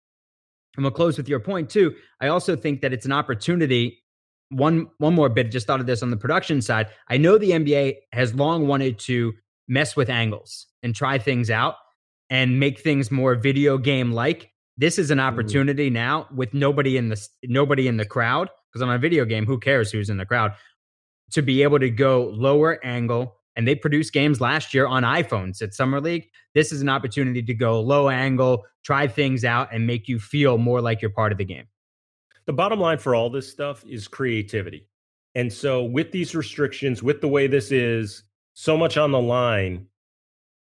[0.76, 1.96] and we'll close with your point too.
[2.22, 4.02] I also think that it's an opportunity.
[4.50, 5.52] One one more bit.
[5.52, 6.88] Just thought of this on the production side.
[7.10, 9.34] I know the NBA has long wanted to
[9.68, 11.76] mess with angles and try things out
[12.30, 14.52] and make things more video game like.
[14.78, 15.28] This is an mm-hmm.
[15.28, 15.96] opportunity mm-hmm.
[15.96, 19.60] now with nobody in the nobody in the crowd because on a video game, who
[19.60, 20.54] cares who's in the crowd?
[21.34, 25.62] To be able to go lower angle, and they produced games last year on iPhones
[25.62, 26.30] at Summer League.
[26.54, 30.58] This is an opportunity to go low angle, try things out, and make you feel
[30.58, 31.66] more like you're part of the game.
[32.46, 34.88] The bottom line for all this stuff is creativity.
[35.36, 39.88] And so, with these restrictions, with the way this is, so much on the line,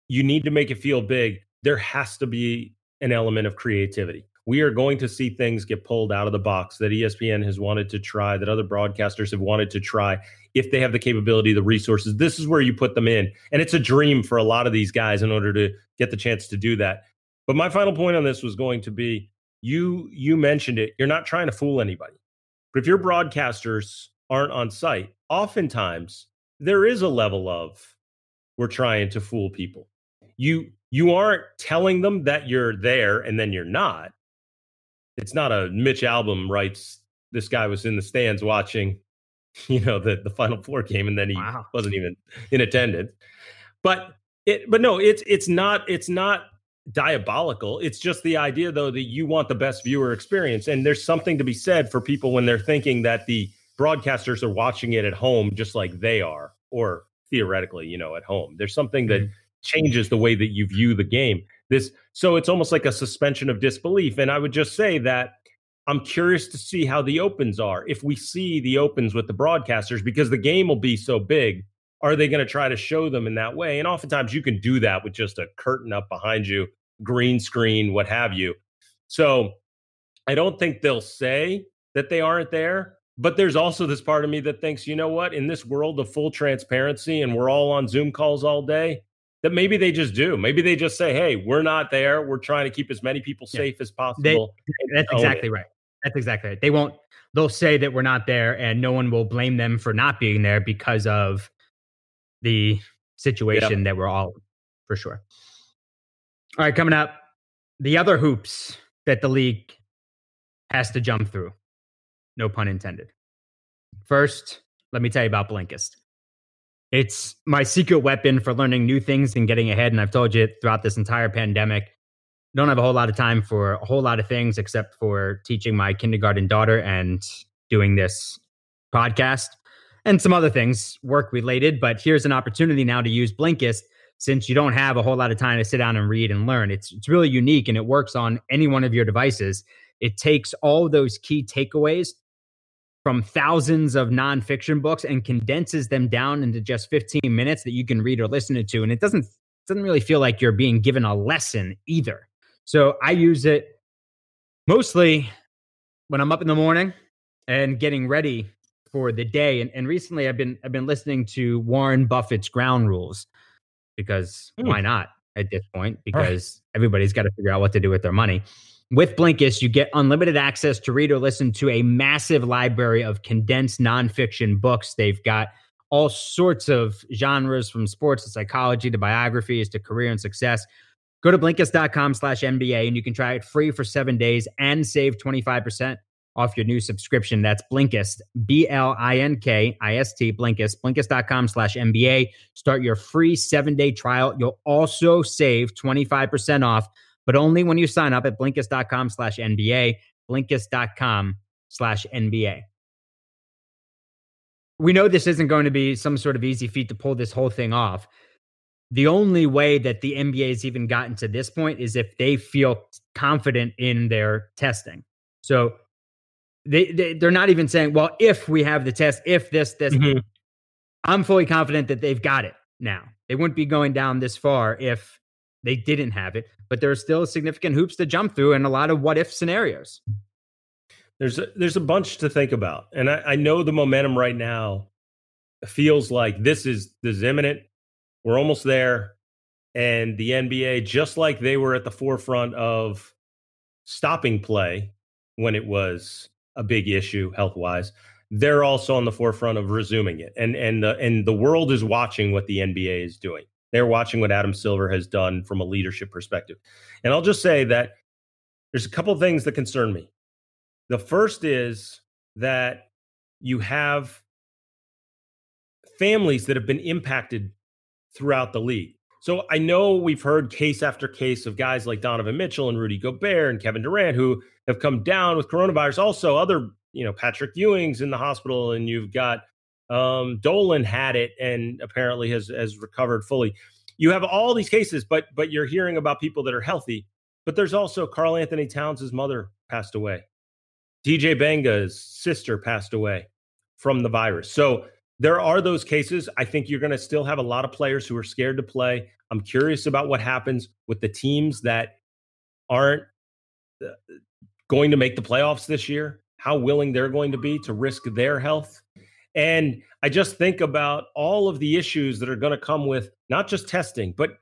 [0.09, 1.39] you need to make it feel big.
[1.63, 4.25] There has to be an element of creativity.
[4.49, 7.61] We are going to see things get pulled out of the box that ESPN has
[7.61, 10.17] wanted to try, that other broadcasters have wanted to try
[10.55, 12.17] if they have the capability, the resources.
[12.17, 13.31] This is where you put them in.
[13.53, 16.17] And it's a dream for a lot of these guys in order to get the
[16.17, 17.03] chance to do that.
[17.47, 19.29] But my final point on this was going to be
[19.61, 20.95] you you mentioned it.
[20.99, 22.17] You're not trying to fool anybody.
[22.73, 27.95] But if your broadcasters aren't on site, oftentimes there is a level of
[28.57, 29.89] we're trying to fool people.
[30.39, 34.13] You you aren't telling them that you're there and then you're not.
[35.19, 37.01] It's not a Mitch Albom writes
[37.31, 38.99] this guy was in the stands watching
[39.69, 41.67] you know, the the Final Four game, and then he wow.
[41.75, 42.17] wasn't even
[42.51, 43.13] in attendance.
[43.83, 44.15] But
[44.47, 46.47] it, but no, it's it's not it's not
[46.93, 47.79] diabolical.
[47.81, 51.39] It's just the idea, though, that you want the best viewer experience, and there's something
[51.39, 55.13] to be said for people when they're thinking that the broadcasters are watching it at
[55.13, 58.57] home just like they are, or theoretically, you know, at home.
[58.59, 59.33] There's something that mm-hmm.
[59.63, 61.43] changes the way that you view the game.
[61.71, 64.19] This so it's almost like a suspension of disbelief.
[64.19, 65.35] And I would just say that
[65.87, 67.87] I'm curious to see how the opens are.
[67.89, 71.65] If we see the opens with the broadcasters, because the game will be so big,
[72.03, 73.79] are they going to try to show them in that way?
[73.79, 76.67] And oftentimes you can do that with just a curtain up behind you,
[77.03, 78.55] green screen, what have you.
[79.07, 79.53] So
[80.27, 82.99] I don't think they'll say that they aren't there.
[83.21, 85.99] But there's also this part of me that thinks, you know what, in this world
[85.99, 89.03] of full transparency and we're all on Zoom calls all day,
[89.43, 90.37] that maybe they just do.
[90.37, 92.27] Maybe they just say, hey, we're not there.
[92.27, 93.83] We're trying to keep as many people safe yeah.
[93.83, 94.55] as possible.
[94.67, 95.53] They, that's exactly it.
[95.53, 95.67] right.
[96.05, 96.61] That's exactly right.
[96.61, 96.95] They won't.
[97.35, 100.43] They'll say that we're not there, and no one will blame them for not being
[100.43, 101.51] there because of
[102.43, 102.81] the
[103.17, 103.85] situation yep.
[103.85, 104.33] that we're all
[104.87, 105.23] for sure.
[106.59, 107.15] All right, coming up,
[107.81, 109.73] the other hoops that the league
[110.71, 111.53] has to jump through.
[112.37, 113.13] No pun intended.
[114.07, 115.97] First, let me tell you about Blinkist.
[116.91, 119.93] It's my secret weapon for learning new things and getting ahead.
[119.93, 121.91] And I've told you throughout this entire pandemic,
[122.57, 125.43] don't have a whole lot of time for a whole lot of things except for
[125.45, 127.23] teaching my kindergarten daughter and
[127.69, 128.39] doing this
[128.95, 129.49] podcast,
[130.07, 131.79] and some other things work related.
[131.79, 133.83] But here's an opportunity now to use Blinkist
[134.17, 136.47] since you don't have a whole lot of time to sit down and read and
[136.47, 136.71] learn.
[136.71, 139.63] It's it's really unique and it works on any one of your devices.
[140.01, 142.09] It takes all those key takeaways
[143.09, 147.83] from thousands of nonfiction books and condenses them down into just 15 minutes that you
[147.83, 148.83] can read or listen to.
[148.83, 149.25] And it doesn't
[149.67, 152.29] doesn't really feel like you're being given a lesson either.
[152.67, 153.81] So I use it
[154.67, 155.31] mostly
[156.09, 156.93] when I'm up in the morning
[157.47, 158.51] and getting ready
[158.93, 159.63] for the day.
[159.63, 163.27] And, and recently I've been I've been listening to Warren Buffett's ground rules
[163.97, 164.69] because mm.
[164.69, 165.99] why not at this point?
[166.05, 166.77] Because right.
[166.77, 168.43] everybody's got to figure out what to do with their money.
[168.91, 173.23] With Blinkist, you get unlimited access to read or listen to a massive library of
[173.23, 174.95] condensed nonfiction books.
[174.95, 175.49] They've got
[175.91, 180.65] all sorts of genres from sports to psychology to biographies to career and success.
[181.23, 184.87] Go to Blinkist.com slash NBA and you can try it free for seven days and
[184.87, 185.97] save 25%
[186.37, 187.43] off your new subscription.
[187.43, 192.29] That's Blinkist, B L I N K I S T, Blinkist, Blinkist.com slash NBA.
[192.55, 194.35] Start your free seven day trial.
[194.39, 196.89] You'll also save 25% off,
[197.29, 199.97] but only when you sign up at Blinkist.com slash NBA,
[200.31, 201.37] Blinkist.com
[201.69, 202.63] slash NBA.
[204.79, 207.31] We know this isn't going to be some sort of easy feat to pull this
[207.31, 208.09] whole thing off.
[208.93, 212.39] The only way that the NBA has even gotten to this point is if they
[212.39, 215.05] feel confident in their testing.
[215.43, 215.75] So
[216.65, 219.93] they, they they're not even saying, well, if we have the test, if this this,
[219.93, 220.21] mm-hmm.
[221.05, 223.03] I'm fully confident that they've got it now.
[223.29, 225.19] They wouldn't be going down this far if
[225.63, 228.69] they didn't have it, but there are still significant hoops to jump through and a
[228.71, 230.01] lot of what if scenarios.
[231.19, 234.37] There's a, there's a bunch to think about, and I, I know the momentum right
[234.37, 234.89] now
[235.67, 237.63] feels like this is this is imminent.
[238.23, 239.15] We're almost there,
[239.75, 243.13] and the NBA, just like they were at the forefront of
[243.85, 244.93] stopping play
[245.37, 247.93] when it was a big issue health wise,
[248.31, 250.33] they're also on the forefront of resuming it.
[250.37, 253.45] And and the and the world is watching what the NBA is doing.
[253.73, 256.57] They're watching what Adam Silver has done from a leadership perspective.
[257.05, 257.91] And I'll just say that
[258.73, 260.11] there's a couple things that concern me.
[260.89, 262.01] The first is
[262.37, 262.91] that
[263.41, 264.23] you have
[265.99, 267.53] families that have been impacted
[268.17, 268.95] throughout the league.
[269.21, 272.99] So I know we've heard case after case of guys like Donovan Mitchell and Rudy
[272.99, 276.03] Gobert and Kevin Durant who have come down with coronavirus.
[276.03, 279.41] Also, other, you know, Patrick Ewing's in the hospital, and you've got
[279.91, 283.55] um, Dolan had it and apparently has has recovered fully.
[283.97, 287.07] You have all these cases, but but you're hearing about people that are healthy.
[287.47, 290.25] But there's also Karl-Anthony Towns' mother passed away.
[291.07, 293.27] DJ Benga's sister passed away
[293.79, 294.51] from the virus.
[294.53, 294.85] So
[295.19, 296.29] there are those cases.
[296.37, 298.63] I think you're going to still have a lot of players who are scared to
[298.63, 299.09] play.
[299.31, 302.01] I'm curious about what happens with the teams that
[302.69, 303.03] aren't
[303.85, 303.91] uh,
[304.69, 308.03] going to make the playoffs this year, how willing they're going to be to risk
[308.15, 308.81] their health.
[309.39, 313.11] And I just think about all of the issues that are going to come with
[313.31, 314.39] not just testing, but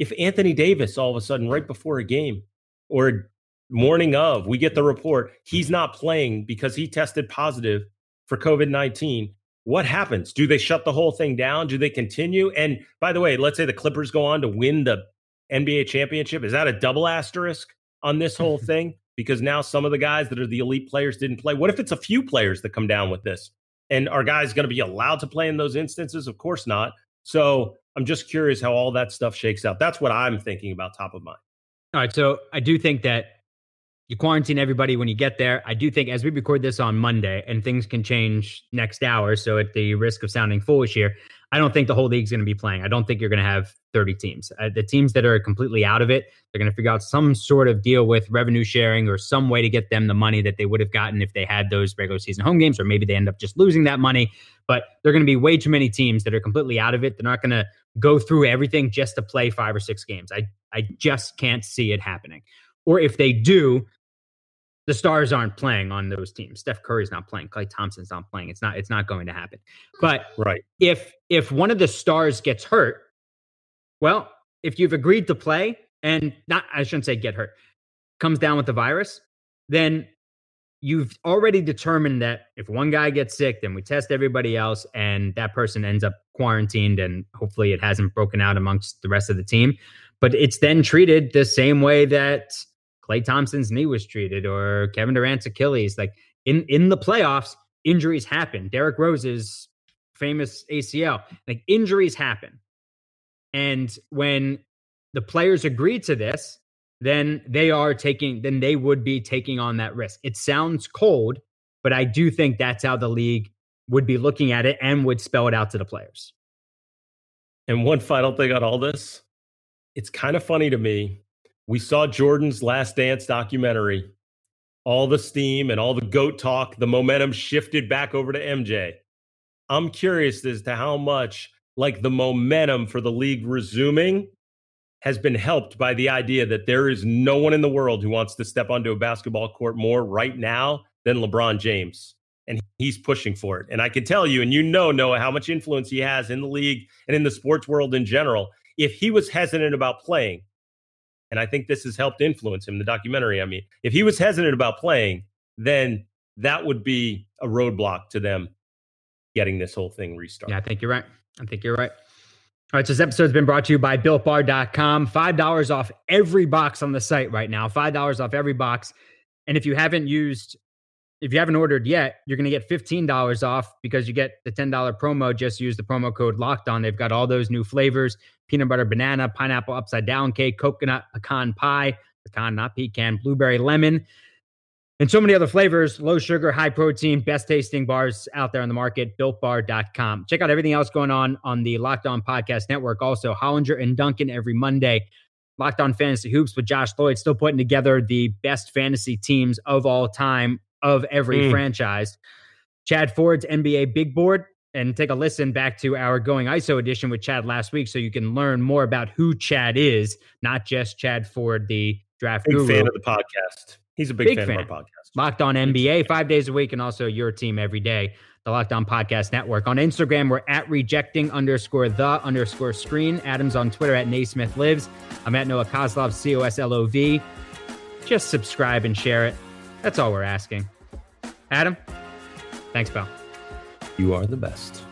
[0.00, 2.42] if Anthony Davis all of a sudden, right before a game
[2.88, 3.30] or
[3.70, 7.82] morning of, we get the report he's not playing because he tested positive
[8.26, 9.32] for COVID 19
[9.64, 10.32] what happens?
[10.32, 11.66] Do they shut the whole thing down?
[11.66, 12.50] Do they continue?
[12.50, 15.04] And by the way, let's say the Clippers go on to win the
[15.52, 16.42] NBA championship.
[16.42, 17.68] Is that a double asterisk
[18.02, 18.94] on this whole thing?
[19.16, 21.54] Because now some of the guys that are the elite players didn't play.
[21.54, 23.50] What if it's a few players that come down with this?
[23.90, 26.26] And are guys going to be allowed to play in those instances?
[26.26, 26.92] Of course not.
[27.24, 29.78] So I'm just curious how all that stuff shakes out.
[29.78, 31.38] That's what I'm thinking about top of mind.
[31.92, 32.12] All right.
[32.12, 33.39] So I do think that
[34.10, 35.62] you quarantine everybody when you get there.
[35.64, 39.36] I do think as we record this on Monday and things can change next hour,
[39.36, 41.14] so at the risk of sounding foolish here,
[41.52, 42.82] I don't think the whole league's going to be playing.
[42.82, 44.50] I don't think you're going to have 30 teams.
[44.58, 47.36] Uh, the teams that are completely out of it, they're going to figure out some
[47.36, 50.56] sort of deal with revenue sharing or some way to get them the money that
[50.56, 53.14] they would have gotten if they had those regular season home games, or maybe they
[53.14, 54.32] end up just losing that money.
[54.66, 57.04] But there are going to be way too many teams that are completely out of
[57.04, 57.16] it.
[57.16, 57.64] They're not going to
[58.00, 60.32] go through everything just to play five or six games.
[60.32, 62.42] I I just can't see it happening.
[62.86, 63.86] Or if they do,
[64.90, 66.58] the stars aren't playing on those teams.
[66.58, 67.46] Steph Curry's not playing.
[67.46, 68.48] Klay Thompson's not playing.
[68.48, 68.76] It's not.
[68.76, 69.60] It's not going to happen.
[70.00, 70.64] But right.
[70.80, 72.96] if if one of the stars gets hurt,
[74.00, 74.28] well,
[74.64, 77.50] if you've agreed to play and not, I shouldn't say get hurt,
[78.18, 79.20] comes down with the virus,
[79.68, 80.08] then
[80.80, 85.36] you've already determined that if one guy gets sick, then we test everybody else, and
[85.36, 89.36] that person ends up quarantined, and hopefully it hasn't broken out amongst the rest of
[89.36, 89.72] the team.
[90.20, 92.50] But it's then treated the same way that
[93.10, 95.98] Klay Thompson's knee was treated or Kevin Durant's Achilles.
[95.98, 98.68] Like in in the playoffs, injuries happen.
[98.68, 99.68] Derrick Rose's
[100.14, 102.60] famous ACL, like injuries happen.
[103.52, 104.58] And when
[105.14, 106.58] the players agree to this,
[107.00, 110.20] then they are taking, then they would be taking on that risk.
[110.22, 111.38] It sounds cold,
[111.82, 113.50] but I do think that's how the league
[113.88, 116.32] would be looking at it and would spell it out to the players.
[117.66, 119.22] And one final thing on all this
[119.96, 121.22] it's kind of funny to me.
[121.70, 124.10] We saw Jordan's Last Dance documentary,
[124.84, 128.94] all the steam and all the GOAT talk, the momentum shifted back over to MJ.
[129.68, 134.26] I'm curious as to how much, like, the momentum for the league resuming
[135.02, 138.10] has been helped by the idea that there is no one in the world who
[138.10, 142.16] wants to step onto a basketball court more right now than LeBron James.
[142.48, 143.68] And he's pushing for it.
[143.70, 146.40] And I can tell you, and you know, Noah, how much influence he has in
[146.40, 148.48] the league and in the sports world in general.
[148.76, 150.42] If he was hesitant about playing,
[151.30, 154.18] and I think this has helped influence him, the documentary, I mean, if he was
[154.18, 155.24] hesitant about playing,
[155.56, 156.04] then
[156.36, 158.48] that would be a roadblock to them
[159.34, 160.52] getting this whole thing restarted.
[160.52, 161.04] Yeah, I think you're right.
[161.40, 161.90] I think you're right.
[162.72, 165.08] All right, so this episode's been brought to you by BuiltBar.com.
[165.08, 167.68] $5 off every box on the site right now.
[167.68, 168.92] $5 off every box.
[169.46, 170.56] And if you haven't used,
[171.20, 174.52] if you haven't ordered yet, you're going to get $15 off because you get the
[174.52, 175.36] $10 promo.
[175.36, 176.82] Just use the promo code locked on.
[176.82, 178.16] They've got all those new flavors
[178.48, 184.04] peanut butter banana, pineapple upside down cake, coconut pecan pie, pecan, not pecan, blueberry lemon
[185.00, 188.68] and so many other flavors, low sugar, high protein, best tasting bars out there on
[188.68, 190.26] the market, builtbar.com.
[190.28, 193.00] Check out everything else going on on the Locked On Podcast Network.
[193.00, 195.08] Also, Hollinger and Duncan every Monday.
[195.56, 199.86] Locked On Fantasy Hoops with Josh Lloyd, still putting together the best fantasy teams of
[199.86, 201.50] all time of every mm.
[201.50, 202.18] franchise.
[202.86, 207.10] Chad Ford's NBA Big Board, and take a listen back to our Going ISO edition
[207.10, 210.98] with Chad last week so you can learn more about who Chad is, not just
[210.98, 212.66] Chad Ford, the draft Big guru.
[212.66, 213.78] fan of the podcast.
[213.94, 215.10] He's a big, big fan, fan, of our podcast.
[215.16, 218.14] Locked on NBA five days a week and also your team every day.
[218.44, 219.66] The Locked On Podcast Network.
[219.66, 223.20] On Instagram, we're at rejecting underscore the underscore screen.
[223.26, 224.88] Adam's on Twitter at Naismith Lives.
[225.26, 227.20] I'm at Noah Coslov, C O S L O V.
[228.06, 229.34] Just subscribe and share it.
[229.82, 230.68] That's all we're asking.
[231.50, 231.76] Adam,
[232.72, 233.08] thanks, pal.
[233.98, 234.82] You are the best.